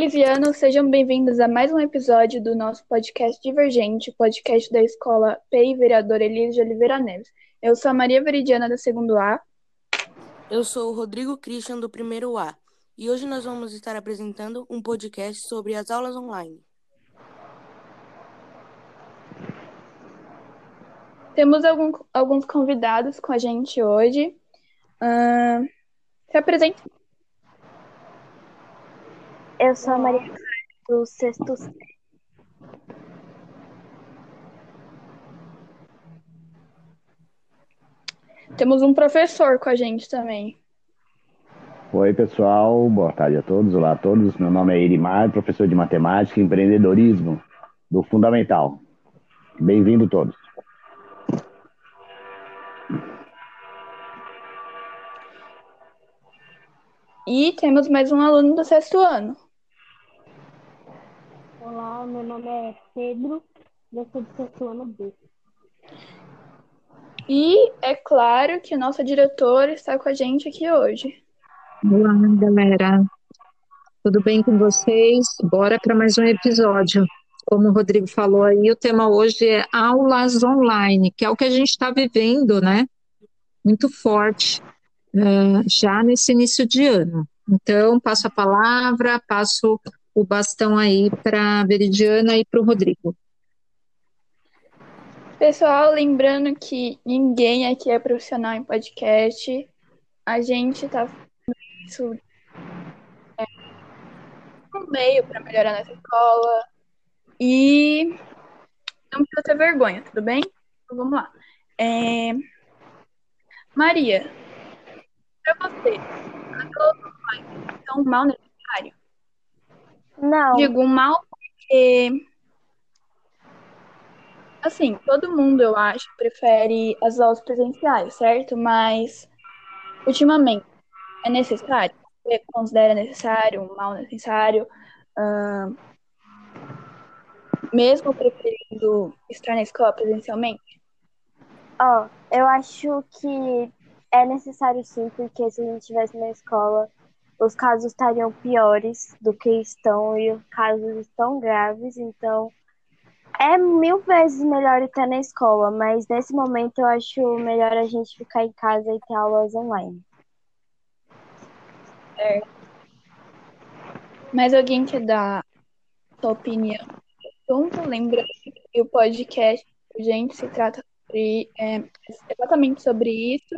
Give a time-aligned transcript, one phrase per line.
[0.00, 5.76] Lisiano, sejam bem-vindos a mais um episódio do nosso podcast Divergente, podcast da Escola PEI
[5.76, 7.30] Vereador Elise de Oliveira Neves.
[7.60, 9.38] Eu sou a Maria Veridiana, da segundo A.
[10.50, 12.56] Eu sou o Rodrigo Christian, do primeiro A.
[12.96, 16.64] E hoje nós vamos estar apresentando um podcast sobre as aulas online.
[21.34, 24.34] Temos algum, alguns convidados com a gente hoje.
[25.02, 25.68] Uh,
[26.30, 26.82] se apresente.
[29.62, 30.42] Eu sou a Maria Clara,
[30.88, 31.70] do sexto C.
[38.56, 40.56] Temos um professor com a gente também.
[41.92, 42.88] Oi, pessoal.
[42.88, 43.74] Boa tarde a todos.
[43.74, 44.34] Olá a todos.
[44.38, 47.38] Meu nome é Irimar, professor de matemática e empreendedorismo
[47.90, 48.78] do Fundamental.
[49.60, 50.34] Bem-vindo todos.
[57.28, 59.36] E temos mais um aluno do sexto ano.
[61.72, 63.44] Olá, meu nome é Pedro,
[63.92, 65.14] eu sou do sexto ano B.
[67.28, 71.22] E é claro que o nosso diretor está com a gente aqui hoje.
[71.84, 73.04] Olá, galera.
[74.02, 75.24] Tudo bem com vocês?
[75.44, 77.06] Bora para mais um episódio.
[77.46, 81.44] Como o Rodrigo falou aí, o tema hoje é aulas online, que é o que
[81.44, 82.84] a gente está vivendo, né?
[83.64, 84.60] Muito forte,
[85.14, 87.28] uh, já nesse início de ano.
[87.48, 89.80] Então, passo a palavra, passo
[90.14, 93.16] o bastão aí para a Veridiana e para o Rodrigo.
[95.38, 99.68] Pessoal, lembrando que ninguém aqui é profissional em podcast.
[100.26, 102.14] A gente está fazendo isso
[103.38, 103.44] é,
[104.76, 106.64] um meio para melhorar nossa escola.
[107.40, 108.04] E
[109.10, 110.42] não precisa ter vergonha, tudo bem?
[110.84, 111.32] Então vamos lá.
[111.78, 112.32] É...
[113.74, 114.30] Maria,
[115.42, 115.94] para você,
[116.76, 118.99] aulas são mal necessário?
[120.20, 120.56] Não.
[120.56, 122.26] Digo mal porque.
[124.62, 128.56] Assim, todo mundo, eu acho, prefere as aulas presenciais, certo?
[128.58, 129.26] Mas,
[130.06, 130.66] ultimamente,
[131.24, 131.94] é necessário?
[132.22, 134.66] Você considera necessário, mal necessário?
[135.18, 135.74] Uh,
[137.72, 140.80] mesmo preferindo estar na escola presencialmente?
[141.80, 143.72] Ó, oh, eu acho que
[144.12, 146.90] é necessário sim, porque se a gente estivesse na escola,
[147.40, 152.52] os casos estariam piores do que estão e os casos estão graves, então
[153.40, 158.14] é mil vezes melhor estar na escola, mas nesse momento eu acho melhor a gente
[158.18, 160.02] ficar em casa e ter aulas online.
[162.18, 162.42] É.
[164.34, 165.42] Mas alguém quer dar
[166.20, 166.86] sua opinião?
[167.48, 167.88] Assunto?
[167.88, 168.28] Lembrando
[168.70, 169.66] que o podcast,
[169.98, 171.82] gente, se trata sobre, é,
[172.28, 173.54] exatamente sobre isso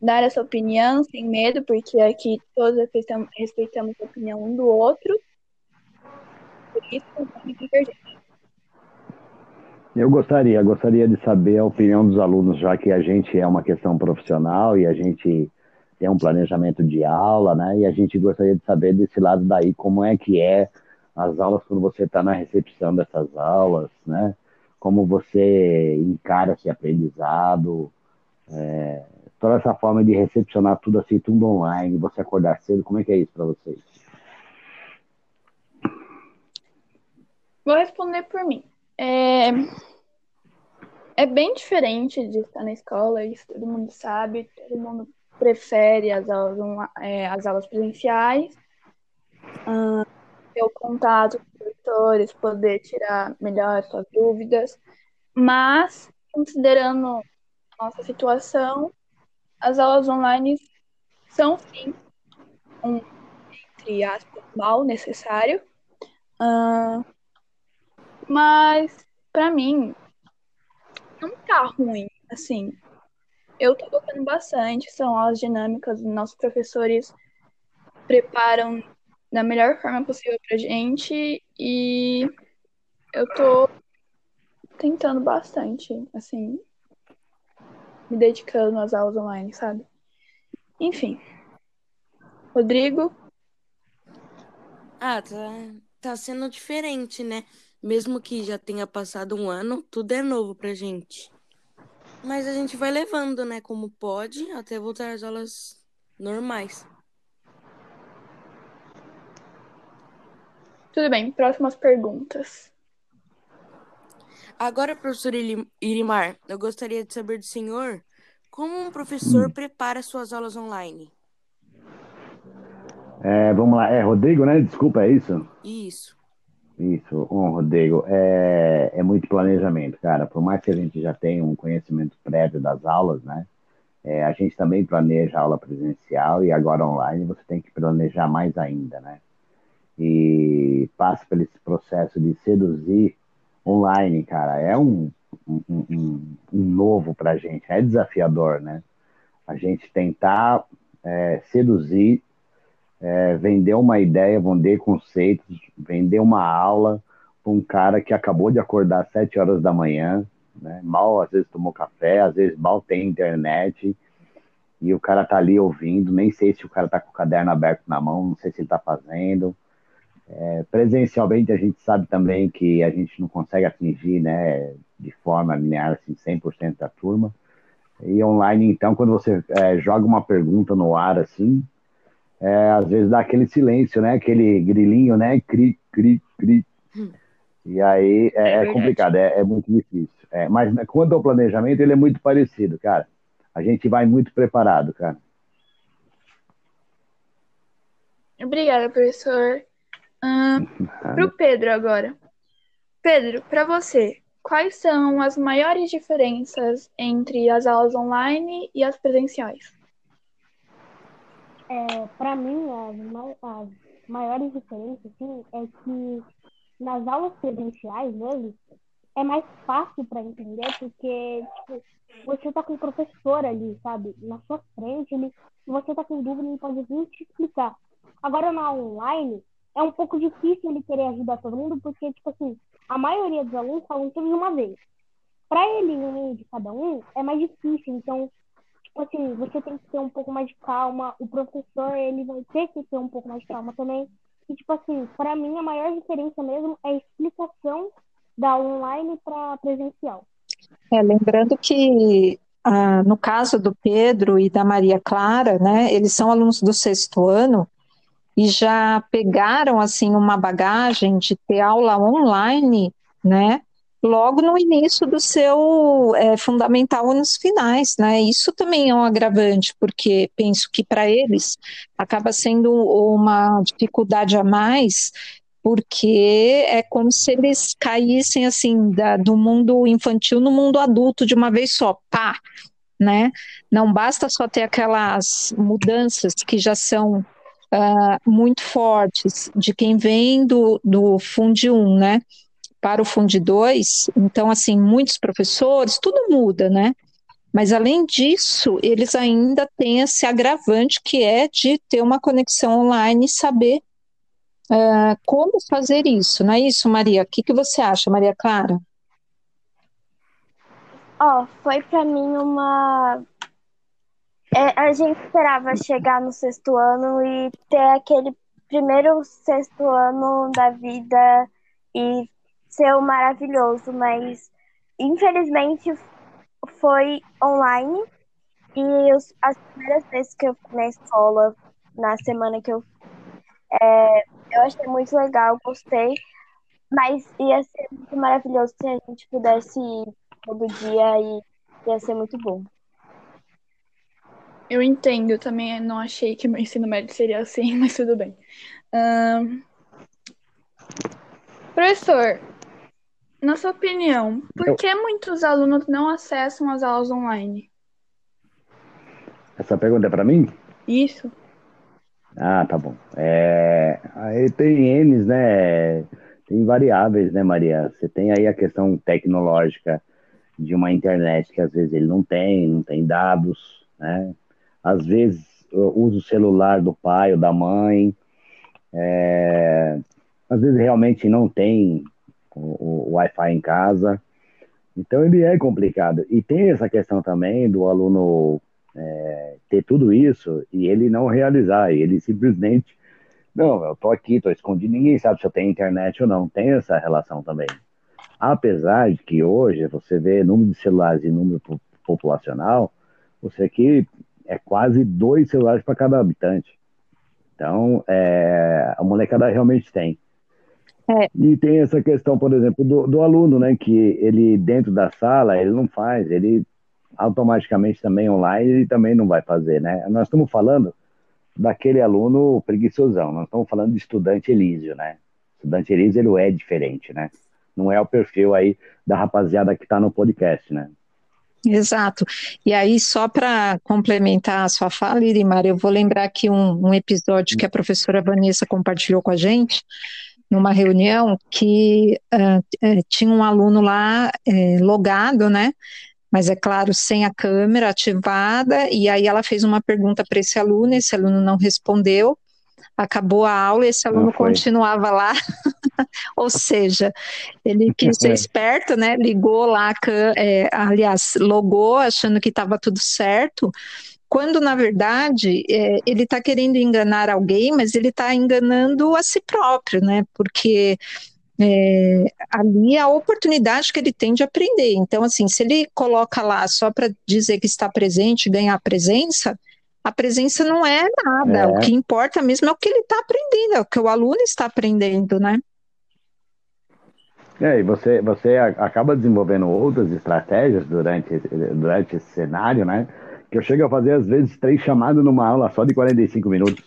[0.00, 2.78] dar essa opinião sem medo, porque aqui todos
[3.36, 5.18] respeitamos, a opinião um do outro.
[6.72, 7.04] Por isso,
[9.94, 13.62] eu gostaria, gostaria de saber a opinião dos alunos, já que a gente é uma
[13.62, 15.50] questão profissional e a gente
[15.98, 17.80] tem um planejamento de aula, né?
[17.80, 20.68] E a gente gostaria de saber desse lado daí como é que é
[21.14, 24.34] as aulas quando você está na recepção dessas aulas, né?
[24.78, 27.92] Como você encara esse aprendizado,
[28.50, 29.02] é,
[29.40, 33.10] toda essa forma de recepcionar tudo assim, tudo online, você acordar cedo, como é que
[33.10, 33.78] é isso para vocês?
[37.64, 38.62] Vou responder por mim.
[38.98, 39.48] É...
[41.16, 45.08] é bem diferente de estar na escola, isso todo mundo sabe, todo mundo
[45.38, 46.58] prefere as aulas,
[47.00, 48.54] é, as aulas presenciais,
[49.66, 50.04] uh,
[50.52, 54.78] ter o contato com os professores, poder tirar melhor suas dúvidas,
[55.34, 57.22] mas considerando
[57.80, 58.92] nossa situação,
[59.60, 60.56] as aulas online
[61.28, 61.94] são sim
[62.82, 63.00] um,
[63.78, 65.62] entre aspas, mal necessário.
[66.40, 67.04] Uh,
[68.28, 69.94] mas, para mim,
[71.20, 72.72] não tá ruim, assim.
[73.58, 77.14] Eu tô gostando bastante, são aulas dinâmicas, nossos professores
[78.06, 78.82] preparam
[79.30, 82.26] da melhor forma possível pra gente e
[83.12, 83.68] eu tô
[84.78, 86.58] tentando bastante, assim,
[88.10, 89.86] me dedicando às aulas online, sabe?
[90.78, 91.20] Enfim.
[92.54, 93.14] Rodrigo?
[95.00, 97.44] Ah, tá, tá sendo diferente, né?
[97.82, 101.30] Mesmo que já tenha passado um ano, tudo é novo pra gente.
[102.22, 105.82] Mas a gente vai levando, né, como pode, até voltar às aulas
[106.18, 106.86] normais.
[110.92, 112.70] Tudo bem, próximas perguntas.
[114.60, 115.32] Agora, professor
[115.80, 118.02] Irimar, eu gostaria de saber do senhor
[118.50, 119.50] como um professor hum.
[119.50, 121.10] prepara suas aulas online.
[123.22, 124.60] É, vamos lá, é Rodrigo, né?
[124.60, 125.48] Desculpa, é isso?
[125.64, 126.14] Isso.
[126.78, 130.26] Isso, Bom, Rodrigo, é, é muito planejamento, cara.
[130.26, 133.46] Por mais que a gente já tenha um conhecimento prévio das aulas, né?
[134.04, 138.58] É, a gente também planeja aula presencial e agora online você tem que planejar mais
[138.58, 139.20] ainda, né?
[139.98, 143.16] E passa por esse processo de seduzir
[143.66, 144.60] online, cara.
[144.60, 145.10] É um,
[145.46, 148.82] um, um, um novo pra gente, é desafiador, né?
[149.46, 150.64] A gente tentar
[151.04, 152.22] é, seduzir
[153.00, 157.02] é, vender uma ideia, vender conceitos, vender uma aula
[157.42, 160.24] para um cara que acabou de acordar às sete horas da manhã,
[160.60, 160.80] né?
[160.84, 163.96] mal às vezes tomou café, às vezes mal tem internet,
[164.80, 167.50] e o cara tá ali ouvindo, nem sei se o cara tá com o caderno
[167.50, 169.54] aberto na mão, não sei se ele tá fazendo.
[170.32, 175.56] É, presencialmente a gente sabe também que a gente não consegue atingir, né, de forma
[175.56, 177.34] linear, assim, 100% da turma.
[178.02, 181.62] E online, então, quando você é, joga uma pergunta no ar, assim,
[182.40, 184.14] é, às vezes dá aquele silêncio, né?
[184.14, 185.40] Aquele grilinho, né?
[185.40, 186.64] Cri, cri, cri.
[186.96, 187.10] Hum.
[187.66, 190.08] E aí é, é, é complicado, é, é, muito difícil.
[190.30, 193.06] É, mas né, quanto ao planejamento, ele é muito parecido, cara.
[193.54, 195.18] A gente vai muito preparado, cara.
[198.40, 199.62] Obrigada, professor.
[200.24, 202.16] Uh, para o Pedro agora.
[203.02, 209.74] Pedro, para você, quais são as maiores diferenças entre as aulas online e as presenciais?
[211.70, 213.68] é, para mim, as, as,
[214.08, 216.22] maiores diferenças, assim, é que
[216.80, 218.52] nas aulas presenciais mesmo,
[219.14, 221.82] é mais fácil para entender, porque, tipo,
[222.26, 225.32] você tá com o professor ali, sabe, na sua frente, ele,
[225.64, 227.76] você tá com dúvida, ele pode vir te explicar.
[228.20, 229.40] Agora, na online,
[229.76, 232.56] é um pouco difícil ele querer ajudar todo mundo, porque, tipo assim,
[232.88, 234.74] a maioria dos alunos falam tudo de uma vez.
[235.48, 238.30] Para ele, meio de cada um, é mais difícil, então
[238.84, 242.42] tipo assim, você tem que ter um pouco mais de calma, o professor, ele vai
[242.52, 244.08] ter que ter um pouco mais de calma também.
[244.48, 247.90] E, tipo assim, para mim, a maior diferença mesmo é a explicação
[248.36, 250.24] da online para presencial.
[250.92, 256.30] É, lembrando que ah, no caso do Pedro e da Maria Clara, né, eles são
[256.30, 257.66] alunos do sexto ano
[258.40, 262.90] e já pegaram assim uma bagagem de ter aula online,
[263.22, 263.60] né,
[264.02, 268.18] logo no início do seu é, fundamental nos finais, né?
[268.22, 271.58] Isso também é um agravante, porque penso que para eles
[271.98, 275.12] acaba sendo uma dificuldade a mais,
[275.62, 281.34] porque é como se eles caíssem assim da, do mundo infantil no mundo adulto de
[281.34, 282.38] uma vez só, pá,
[282.98, 283.30] né?
[283.70, 287.22] Não basta só ter aquelas mudanças que já são
[287.72, 292.22] uh, muito fortes de quem vem do, do Fundi 1, né?
[292.80, 296.94] para o Fundi 2, então, assim, muitos professores, tudo muda, né?
[297.52, 303.26] Mas, além disso, eles ainda têm esse agravante que é de ter uma conexão online
[303.26, 303.82] e saber
[304.70, 307.22] uh, como fazer isso, não é isso, Maria?
[307.22, 308.78] O que, que você acha, Maria Clara?
[311.18, 313.22] Ó, oh, foi para mim uma.
[314.54, 318.36] É, a gente esperava chegar no sexto ano e ter aquele
[318.68, 321.48] primeiro sexto ano da vida
[321.94, 322.28] e
[322.68, 324.50] ser maravilhoso, mas
[324.98, 325.92] infelizmente
[326.80, 328.04] foi online
[328.74, 331.54] e os, as primeiras vezes que eu fui na escola,
[331.96, 332.82] na semana que eu
[333.80, 334.20] é,
[334.52, 336.14] eu achei muito legal, gostei,
[336.90, 341.40] mas ia ser muito maravilhoso se a gente pudesse ir todo dia e
[341.86, 342.64] ia ser muito bom.
[344.70, 348.36] Eu entendo, eu também não achei que meu ensino médio seria assim, mas tudo bem.
[348.94, 349.62] Um...
[351.74, 352.40] Professor,
[353.42, 357.68] na sua opinião, por que muitos alunos não acessam as aulas online?
[359.58, 360.48] Essa pergunta é para mim?
[360.86, 361.30] Isso.
[362.36, 362.94] Ah, tá bom.
[363.16, 366.04] É, aí tem N, né?
[366.46, 367.92] Tem variáveis, né, Maria?
[367.98, 370.00] Você tem aí a questão tecnológica
[370.56, 374.32] de uma internet que às vezes ele não tem, não tem dados, né?
[374.82, 378.14] Às vezes usa o celular do pai ou da mãe,
[378.92, 379.98] é,
[380.48, 382.02] às vezes realmente não tem
[382.54, 384.20] o, o Wi-Fi em casa.
[384.96, 386.24] Então ele é complicado.
[386.28, 388.60] E tem essa questão também do aluno
[388.96, 392.98] é, ter tudo isso e ele não realizar, ele simplesmente,
[393.54, 396.48] não, eu tô aqui, tô escondido, ninguém sabe se eu tenho internet ou não.
[396.48, 397.68] Tem essa relação também.
[398.38, 401.60] Apesar de que hoje você vê número de celulares e número
[402.04, 402.92] populacional,
[403.40, 404.06] você aqui
[404.50, 406.76] é quase dois celulares para cada habitante.
[407.54, 410.18] Então, é, a molecada realmente tem.
[411.08, 411.28] É.
[411.32, 415.56] E tem essa questão, por exemplo, do, do, aluno, né, que ele dentro da sala,
[415.56, 416.64] ele não faz, ele
[417.16, 420.04] automaticamente também online, ele também não vai fazer, né?
[420.08, 420.92] Nós estamos falando
[421.56, 423.32] daquele aluno preguiçosão.
[423.32, 425.18] Nós estamos falando de estudante Elísio, né?
[425.56, 427.30] Estudante Elísio, ele é diferente, né?
[427.76, 428.76] Não é o perfil aí
[429.06, 430.90] da rapaziada que está no podcast, né?
[431.66, 432.24] Exato.
[432.64, 436.94] E aí, só para complementar a sua fala, Irimar, eu vou lembrar aqui um, um,
[436.94, 439.82] episódio que a professora Vanessa compartilhou com a gente,
[440.50, 445.72] numa reunião, que uh, tinha um aluno lá uh, logado, né?
[446.30, 450.58] Mas é claro, sem a câmera ativada, e aí ela fez uma pergunta para esse
[450.58, 452.38] aluno, esse aluno não respondeu,
[452.96, 455.32] acabou a aula e esse aluno continuava lá.
[456.36, 457.12] Ou seja,
[457.64, 459.16] ele quis ser esperto, né?
[459.16, 459.92] Ligou lá,
[460.36, 463.70] é, aliás, logou achando que estava tudo certo,
[464.28, 469.40] quando na verdade é, ele está querendo enganar alguém, mas ele está enganando a si
[469.40, 470.24] próprio, né?
[470.32, 470.96] Porque
[471.60, 474.94] é, ali é a oportunidade que ele tem de aprender.
[474.94, 479.58] Então, assim, se ele coloca lá só para dizer que está presente, ganhar presença,
[480.02, 481.58] a presença não é nada.
[481.58, 481.66] É.
[481.66, 484.40] O que importa mesmo é o que ele está aprendendo, é o que o aluno
[484.42, 485.58] está aprendendo, né?
[487.60, 491.38] É, e você, você acaba desenvolvendo outras estratégias durante,
[491.74, 493.06] durante esse cenário, né?
[493.50, 496.82] Que eu chego a fazer, às vezes, três chamadas numa aula só de 45 minutos.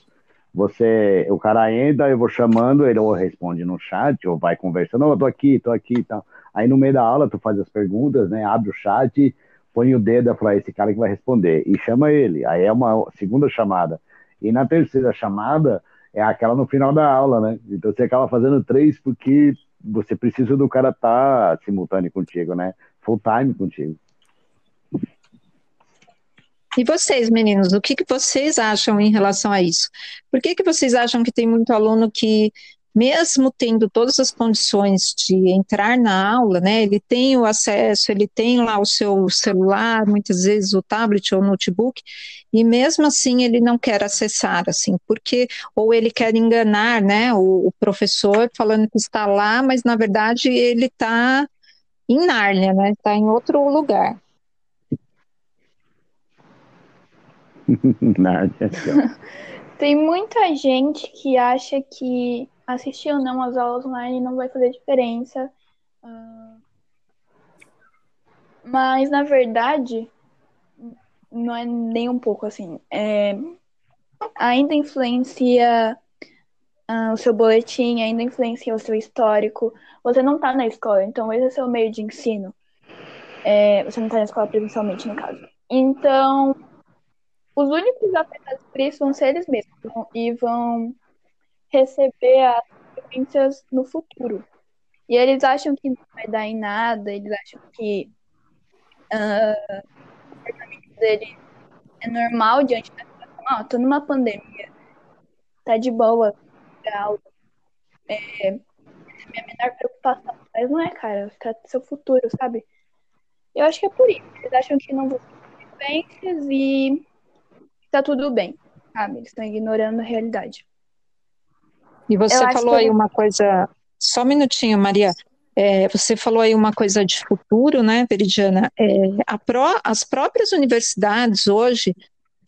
[0.52, 5.06] Você, o cara entra, eu vou chamando, ele ou responde no chat, ou vai conversando,
[5.06, 6.26] oh, tô aqui, tô aqui e tal.
[6.54, 8.44] Aí no meio da aula, tu faz as perguntas, né?
[8.44, 9.36] Abre o chat
[9.74, 12.46] põe o dedo e fala, esse cara que vai responder, e chama ele.
[12.46, 14.00] Aí é uma segunda chamada.
[14.42, 15.82] E na terceira chamada
[16.14, 17.60] é aquela no final da aula, né?
[17.70, 19.54] Então você acaba fazendo três porque
[19.84, 22.74] você precisa do cara estar tá simultâneo contigo, né?
[23.02, 23.96] Full time contigo.
[26.78, 29.90] E vocês, meninos, o que, que vocês acham em relação a isso?
[30.32, 32.52] Por que, que vocês acham que tem muito aluno que
[32.94, 38.28] mesmo tendo todas as condições de entrar na aula, né, ele tem o acesso, ele
[38.28, 42.02] tem lá o seu celular, muitas vezes o tablet ou notebook,
[42.52, 47.68] e mesmo assim ele não quer acessar, assim, porque, ou ele quer enganar, né, o,
[47.68, 51.48] o professor falando que está lá, mas na verdade ele está
[52.08, 54.22] em Nárnia, né, está em outro lugar.
[58.20, 58.70] Nárnia.
[59.80, 64.72] Tem muita gente que acha que assistir ou não as aulas online não vai fazer
[64.72, 65.52] diferença.
[66.04, 66.62] Uh,
[68.64, 70.10] mas, na verdade,
[71.32, 72.80] não é nem um pouco assim.
[72.90, 73.38] É,
[74.36, 75.98] ainda influencia
[76.90, 79.74] uh, o seu boletim, ainda influencia o seu histórico.
[80.04, 82.54] Você não está na escola, então esse é o seu meio de ensino.
[83.44, 85.46] É, você não está na escola presencialmente, no caso.
[85.70, 86.56] Então,
[87.56, 89.76] os únicos afetados por isso vão ser eles mesmos.
[90.14, 90.96] E vão
[91.74, 94.46] receber as consequências no futuro.
[95.10, 98.10] E eles acham que não vai dar em nada, eles acham que
[99.12, 99.84] uh,
[100.32, 101.38] o comportamento dele
[102.02, 103.44] é normal diante da situação.
[103.48, 104.72] Ah, tô numa pandemia,
[105.66, 106.34] tá de boa,
[106.84, 107.20] legal.
[108.08, 110.36] É, é a minha menor preocupação.
[110.54, 112.64] Mas não é, cara, fica seu futuro, sabe?
[113.56, 114.26] Eu acho que é por isso.
[114.38, 117.06] Eles acham que não vão ter consequências e
[117.92, 118.58] tá tudo bem,
[118.94, 119.18] sabe?
[119.18, 120.66] Eles estão ignorando a realidade.
[122.10, 123.70] E você falou aí uma coisa,
[124.00, 125.12] só um minutinho, Maria.
[125.56, 128.72] É, você falou aí uma coisa de futuro, né, Veridiana?
[128.78, 131.96] É, pró, as próprias universidades hoje,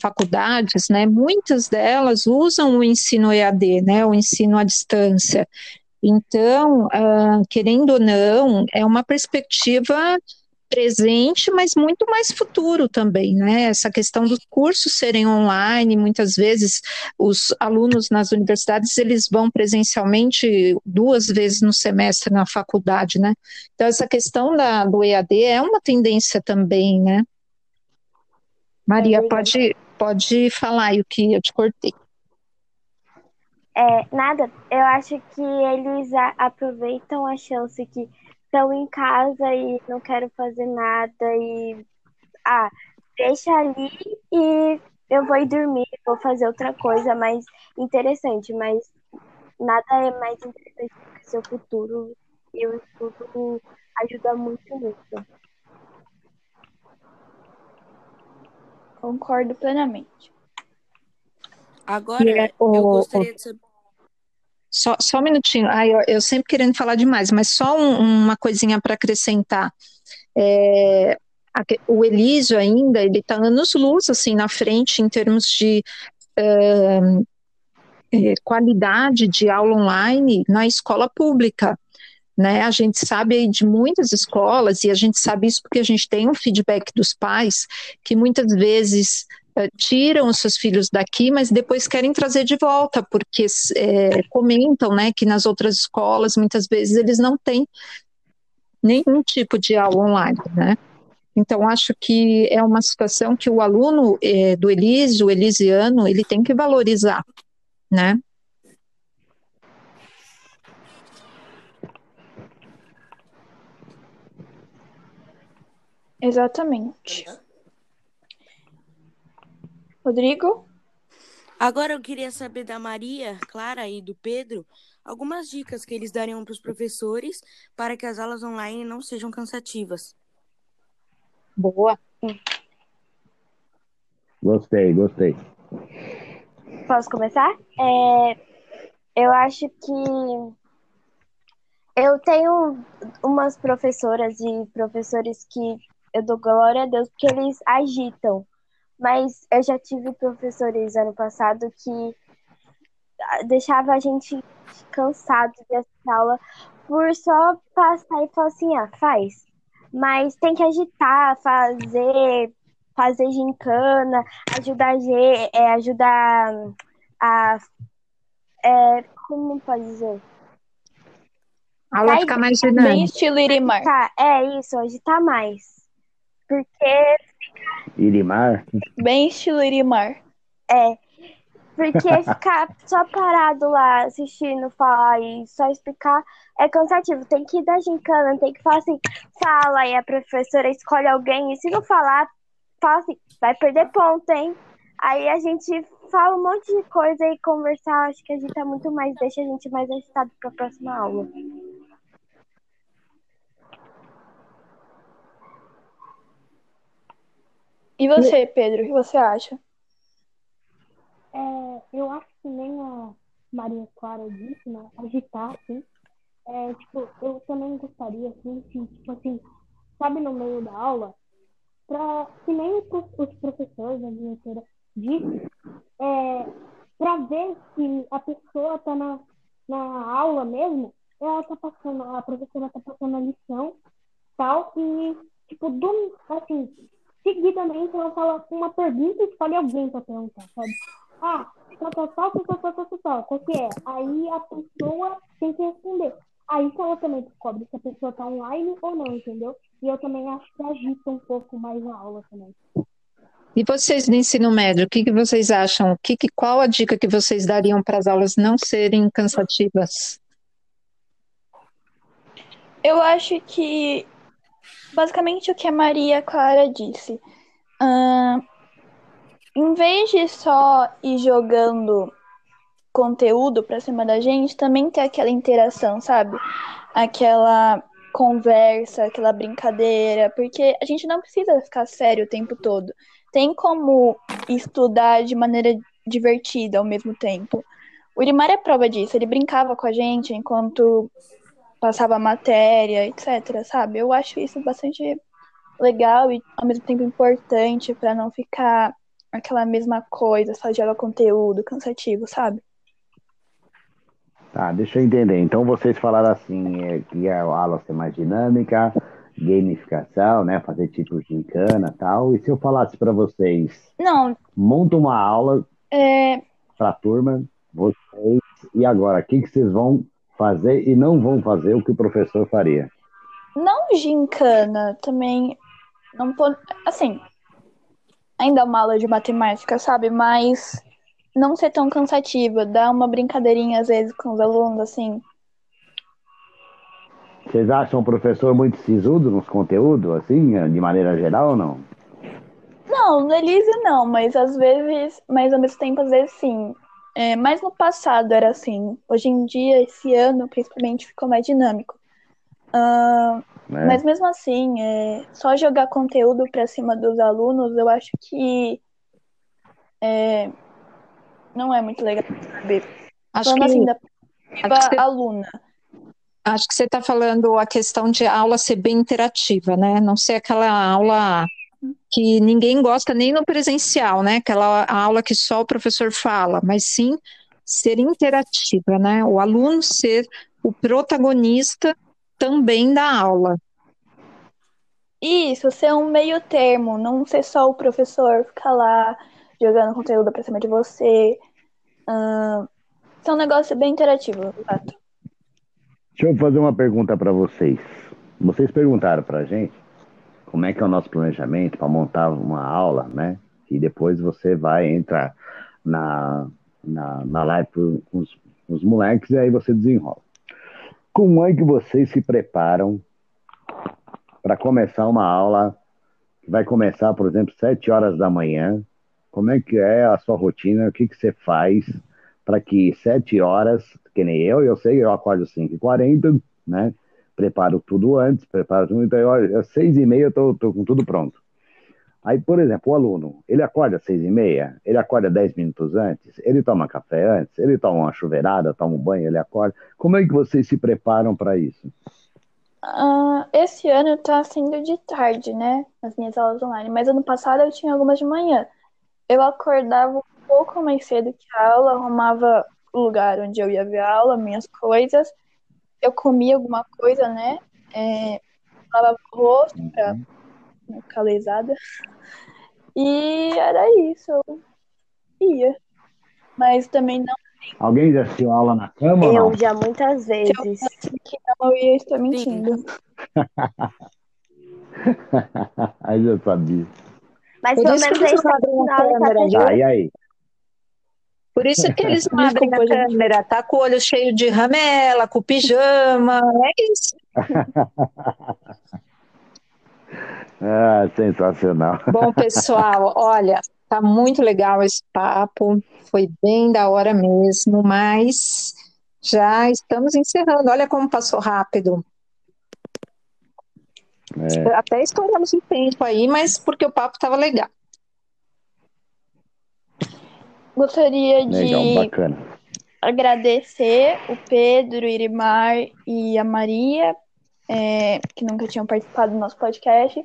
[0.01, 5.47] faculdades, né, muitas delas usam o ensino EAD, né, o ensino à distância.
[6.03, 10.17] Então, uh, querendo ou não, é uma perspectiva
[10.75, 13.63] presente, mas muito mais futuro também, né?
[13.63, 16.81] Essa questão dos cursos serem online, muitas vezes
[17.17, 23.33] os alunos nas universidades eles vão presencialmente duas vezes no semestre na faculdade, né?
[23.73, 27.23] Então essa questão da, do EAD é uma tendência também, né?
[28.85, 31.93] Maria, é pode, pode falar aí o que eu te cortei.
[33.77, 38.09] É, nada, eu acho que eles aproveitam a chance que
[38.55, 41.85] estão em casa e não quero fazer nada e
[42.45, 42.71] ah,
[43.17, 43.91] deixa ali
[44.31, 47.43] e eu vou ir dormir, vou fazer outra coisa mais
[47.77, 48.89] interessante, mas
[49.59, 52.15] nada é mais interessante do que seu futuro
[52.53, 53.61] e o estudo
[54.01, 55.27] ajuda muito nisso.
[59.01, 60.33] Concordo plenamente.
[61.85, 63.64] Agora, é, eu gostaria de saber
[64.75, 65.67] só, só um minutinho.
[65.69, 69.73] Ai, eu, eu sempre querendo falar demais, mas só um, uma coisinha para acrescentar.
[70.37, 71.17] É,
[71.53, 75.81] a, o Elísio ainda, ele está anos-luz, assim, na frente em termos de
[76.35, 76.99] é,
[78.11, 81.79] é, qualidade de aula online na escola pública.
[82.37, 82.63] Né?
[82.63, 86.29] A gente sabe de muitas escolas, e a gente sabe isso porque a gente tem
[86.29, 87.65] um feedback dos pais,
[88.03, 89.25] que muitas vezes
[89.77, 93.45] tiram os seus filhos daqui, mas depois querem trazer de volta, porque
[93.75, 97.67] é, comentam né, que nas outras escolas, muitas vezes, eles não têm
[98.83, 100.77] nenhum tipo de aula online, né?
[101.35, 106.23] Então, acho que é uma situação que o aluno é, do Elise, o elisiano, ele
[106.23, 107.25] tem que valorizar,
[107.91, 108.17] né?
[116.21, 117.25] Exatamente.
[120.05, 120.69] Rodrigo?
[121.59, 124.63] Agora eu queria saber da Maria, Clara e do Pedro
[125.03, 127.41] algumas dicas que eles dariam para os professores
[127.75, 130.15] para que as aulas online não sejam cansativas.
[131.57, 131.97] Boa.
[134.43, 135.35] Gostei, gostei.
[136.87, 137.57] Posso começar?
[137.79, 138.37] É,
[139.15, 139.91] eu acho que
[141.95, 142.77] eu tenho
[143.23, 145.77] umas professoras e professores que
[146.13, 148.45] eu dou glória a Deus porque eles agitam.
[148.99, 152.15] Mas eu já tive professores ano passado que
[153.45, 154.41] deixava a gente
[154.91, 156.39] cansado dessa aula
[156.87, 159.45] por só passar e falar assim, ah, faz.
[159.93, 162.53] Mas tem que agitar, fazer,
[162.95, 164.23] fazer gincana,
[164.59, 164.95] ajudar,
[165.53, 166.53] é, ajudar
[167.21, 167.57] a.
[168.63, 170.21] É, como pode dizer?
[171.91, 172.93] A aula ficar mais dinâmica.
[172.93, 173.83] Bem estilo Irimar.
[174.19, 175.74] É isso, agitar mais.
[176.47, 177.17] Porque.
[177.97, 178.65] Irimar?
[178.97, 180.21] Bem estilo Irimar.
[180.69, 180.97] É.
[181.75, 186.23] Porque ficar só parado lá assistindo falar e só explicar
[186.59, 187.25] é cansativo.
[187.25, 188.99] Tem que ir da gincana, tem que falar assim,
[189.41, 192.27] fala e a professora escolhe alguém e se não falar,
[192.81, 194.55] fala assim, vai perder ponto, hein?
[195.01, 198.63] Aí a gente fala um monte de coisa e conversar, acho que a gente tá
[198.63, 201.27] muito mais, deixa a gente mais agitado para a próxima aula.
[207.97, 209.57] E você, Pedro, o que você acha?
[211.33, 213.13] É, eu acho que nem a
[213.51, 214.89] Maria Clara disse, né?
[214.97, 215.83] Agitar, assim.
[216.47, 219.39] É, tipo, eu também gostaria, assim, que, tipo assim,
[219.97, 221.13] sabe, no meio da aula,
[221.87, 222.83] pra, que nem
[223.17, 224.63] os, professores, a diretora
[224.95, 225.47] disse,
[225.99, 226.45] é,
[226.97, 229.19] pra ver se a pessoa tá na,
[229.67, 233.75] na aula mesmo, ela tá passando, a professora tá passando a lição,
[234.37, 236.71] tal, e, tipo, do, assim,
[237.25, 240.71] seguir também com uma, uma pergunta e escolhe alguém para perguntar, sabe?
[241.21, 243.69] Ah, tal, tal, tal, tal, tal, tal, tal, qual que é?
[243.83, 246.13] Aí a pessoa tem que responder.
[246.47, 249.55] Aí que ela também descobre se a pessoa tá online ou não, entendeu?
[249.81, 252.53] E eu também acho que agita um pouco mais a aula também.
[253.55, 255.93] E vocês do ensino médio, o que, que vocês acham?
[255.93, 260.19] O que, que, qual a dica que vocês dariam para as aulas não serem cansativas?
[262.83, 264.05] Eu acho que
[264.95, 267.19] basicamente o que a Maria Clara disse.
[267.81, 268.41] Uh,
[269.55, 272.11] em vez de só ir jogando
[272.91, 276.37] conteúdo pra cima da gente, também ter aquela interação, sabe?
[276.93, 282.93] Aquela conversa, aquela brincadeira, porque a gente não precisa ficar sério o tempo todo.
[283.33, 285.77] Tem como estudar de maneira
[286.07, 287.63] divertida ao mesmo tempo.
[288.15, 291.11] O Irimar é prova disso, ele brincava com a gente enquanto
[291.79, 293.99] passava matéria, etc, sabe?
[293.99, 295.19] Eu acho isso bastante
[295.79, 298.93] legal e ao mesmo tempo importante para não ficar
[299.31, 302.61] aquela mesma coisa, só gera conteúdo cansativo, sabe?
[304.53, 305.37] Tá, deixa eu entender.
[305.39, 308.93] Então vocês falaram assim, é, que a aula ser mais dinâmica,
[309.37, 310.61] gamificação, né?
[310.61, 312.33] Fazer tipos de encana e tal.
[312.33, 316.41] E se eu falasse para vocês, não, monta uma aula é...
[316.77, 318.39] para a turma, vocês,
[318.73, 320.05] e agora, o que, que vocês vão
[320.37, 322.89] fazer e não vão fazer o que o professor faria?
[323.55, 325.57] Não gincana, também
[326.15, 327.19] não pode, assim,
[328.37, 330.09] ainda é uma aula de matemática, sabe?
[330.09, 330.81] Mas
[331.35, 335.21] não ser tão cansativa, dar uma brincadeirinha às vezes com os alunos, assim.
[337.45, 341.79] Vocês acham o professor muito sisudo nos conteúdos, assim, de maneira geral ou não?
[342.89, 346.73] Não, no Elise não, mas às vezes, mas ao mesmo tempo, às vezes sim.
[347.15, 348.97] É, mas no passado era assim.
[349.07, 351.97] Hoje em dia, esse ano, principalmente, ficou mais dinâmico.
[352.73, 353.37] Uh,
[353.69, 353.85] né?
[353.85, 358.81] Mas mesmo assim, é, só jogar conteúdo para cima dos alunos, eu acho que
[360.01, 360.49] é,
[361.55, 362.83] não é muito legal, sabe?
[363.33, 365.49] Acho Falando que, assim, da acho que aluna.
[366.43, 369.99] Acho que você está falando a questão de aula ser bem interativa, né?
[369.99, 371.47] Não ser aquela aula
[372.15, 374.37] que ninguém gosta nem no presencial, né?
[374.37, 377.17] Aquela aula que só o professor fala, mas sim
[377.65, 379.21] ser interativa, né?
[379.25, 380.25] O aluno ser
[380.63, 381.93] o protagonista
[382.37, 383.57] também da aula.
[385.21, 389.17] Isso, ser um meio termo, não ser só o professor ficar lá
[389.61, 391.37] jogando conteúdo pra cima de você.
[392.07, 392.65] Uh,
[393.27, 394.95] é um negócio bem interativo, exato.
[396.11, 397.79] Deixa eu fazer uma pergunta para vocês.
[398.39, 399.73] Vocês perguntaram pra gente
[400.55, 403.37] como é que é o nosso planejamento para montar uma aula, né?
[403.69, 405.35] E depois você vai entrar
[405.83, 406.47] na,
[406.81, 410.21] na, na live com os, os moleques e aí você desenrola.
[411.11, 413.01] Como é que vocês se preparam
[414.41, 415.75] para começar uma aula
[416.41, 418.81] que vai começar, por exemplo, 7 horas da manhã?
[419.31, 420.87] Como é que é a sua rotina?
[420.87, 421.85] O que, que você faz
[422.45, 426.93] para que 7 horas, que nem eu, eu sei, eu acordo 5h40, né?
[427.35, 431.45] Preparo tudo antes, preparo tudo, então eu, às 6h30 eu tô, tô com tudo pronto.
[432.25, 435.95] Aí, por exemplo, o aluno, ele acorda às seis e meia, ele acorda dez minutos
[435.95, 439.75] antes, ele toma café antes, ele toma uma chuveirada, toma um banho, ele acorda.
[439.95, 441.87] Como é que vocês se preparam para isso?
[442.83, 445.85] Uh, esse ano está sendo de tarde, né?
[446.01, 446.89] As minhas aulas online.
[446.89, 448.65] Mas ano passado eu tinha algumas de manhã.
[449.29, 453.85] Eu acordava um pouco mais cedo que a aula, arrumava o lugar onde eu ia
[453.85, 455.31] ver a aula, minhas coisas.
[456.05, 457.57] Eu comia alguma coisa, né?
[457.91, 458.39] É,
[458.93, 460.23] lavava o rosto para uhum.
[460.87, 461.73] não ficar lesada.
[462.95, 464.61] E era isso, eu
[465.41, 465.75] ia.
[466.55, 467.33] Mas também não.
[467.79, 469.25] Alguém já assistiu aula na cama?
[469.25, 470.79] Eu já muitas vezes.
[470.99, 472.85] Se eu que não, eu ia estar mentindo.
[476.01, 476.85] aí já sabia.
[477.63, 479.49] Mas pelo menos abrem a câmera.
[479.49, 480.11] Tá, e aí?
[481.55, 485.25] Por isso que eles não abrem a câmera, tá com o olho cheio de ramela,
[485.25, 487.15] com pijama, é isso.
[490.61, 491.99] Ah, sensacional.
[492.07, 498.73] Bom, pessoal, olha, tá muito legal esse papo, foi bem da hora mesmo, mas
[499.21, 500.71] já estamos encerrando.
[500.71, 502.03] Olha como passou rápido.
[504.37, 504.75] É.
[504.75, 507.69] Até estouramos um tempo aí, mas porque o papo estava legal.
[510.75, 511.73] Gostaria de
[513.01, 517.15] agradecer o Pedro, o Irimar e a Maria,
[517.69, 520.23] é, que nunca tinham participado do nosso podcast.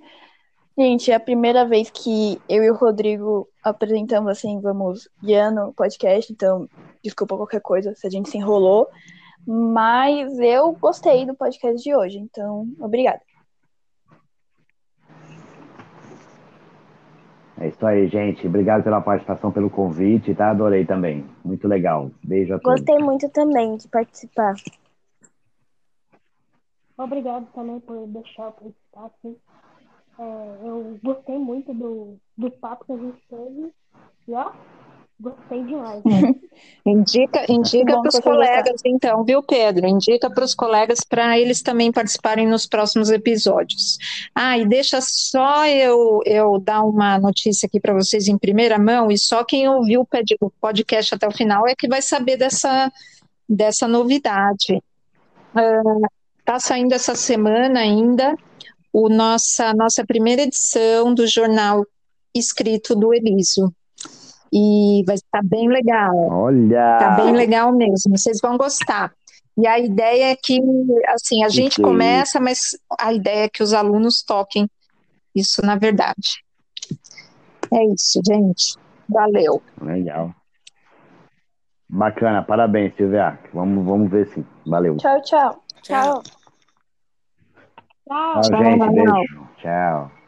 [0.76, 5.72] Gente, é a primeira vez que eu e o Rodrigo apresentamos assim, vamos guiando o
[5.74, 6.66] podcast, então
[7.04, 8.88] desculpa qualquer coisa se a gente se enrolou.
[9.46, 13.20] Mas eu gostei do podcast de hoje, então obrigada.
[17.60, 18.46] É isso aí, gente.
[18.46, 20.50] Obrigado pela participação, pelo convite, tá?
[20.50, 21.26] Adorei também.
[21.44, 22.10] Muito legal.
[22.24, 22.80] Beijo a todos.
[22.80, 24.54] Gostei muito também de participar.
[26.96, 29.04] Obrigado também por deixar eu participar.
[29.06, 29.36] Assim.
[30.18, 33.72] É, eu gostei muito do, do papo que a gente teve.
[34.26, 34.52] E ó,
[35.20, 36.02] gostei demais.
[36.84, 39.86] indica indica para os colegas, então, viu, Pedro?
[39.86, 43.98] Indica para os colegas para eles também participarem nos próximos episódios.
[44.34, 49.10] Ah, e deixa só eu, eu dar uma notícia aqui para vocês em primeira mão,
[49.10, 50.06] e só quem ouviu
[50.40, 52.90] o podcast até o final é que vai saber dessa,
[53.48, 54.82] dessa novidade.
[56.38, 58.34] Está uh, saindo essa semana ainda
[58.92, 61.84] o nossa, nossa primeira edição do jornal
[62.34, 63.72] escrito do Eliso.
[64.52, 66.14] E vai estar bem legal.
[66.28, 66.94] Olha!
[66.94, 69.12] Está bem legal mesmo, vocês vão gostar.
[69.56, 70.60] E a ideia é que,
[71.08, 74.68] assim, a gente começa, mas a ideia é que os alunos toquem
[75.34, 76.42] isso na verdade.
[77.72, 78.76] É isso, gente.
[79.08, 79.62] Valeu.
[79.80, 80.34] Legal.
[81.88, 83.38] Bacana, parabéns, Silvia.
[83.52, 84.44] Vamos, vamos ver sim.
[84.66, 84.96] Valeu.
[84.96, 85.62] Tchau, tchau.
[85.82, 86.22] Tchau.
[88.08, 88.92] Tchau, gente.
[88.92, 89.48] Beijo.
[89.58, 90.19] Tchau.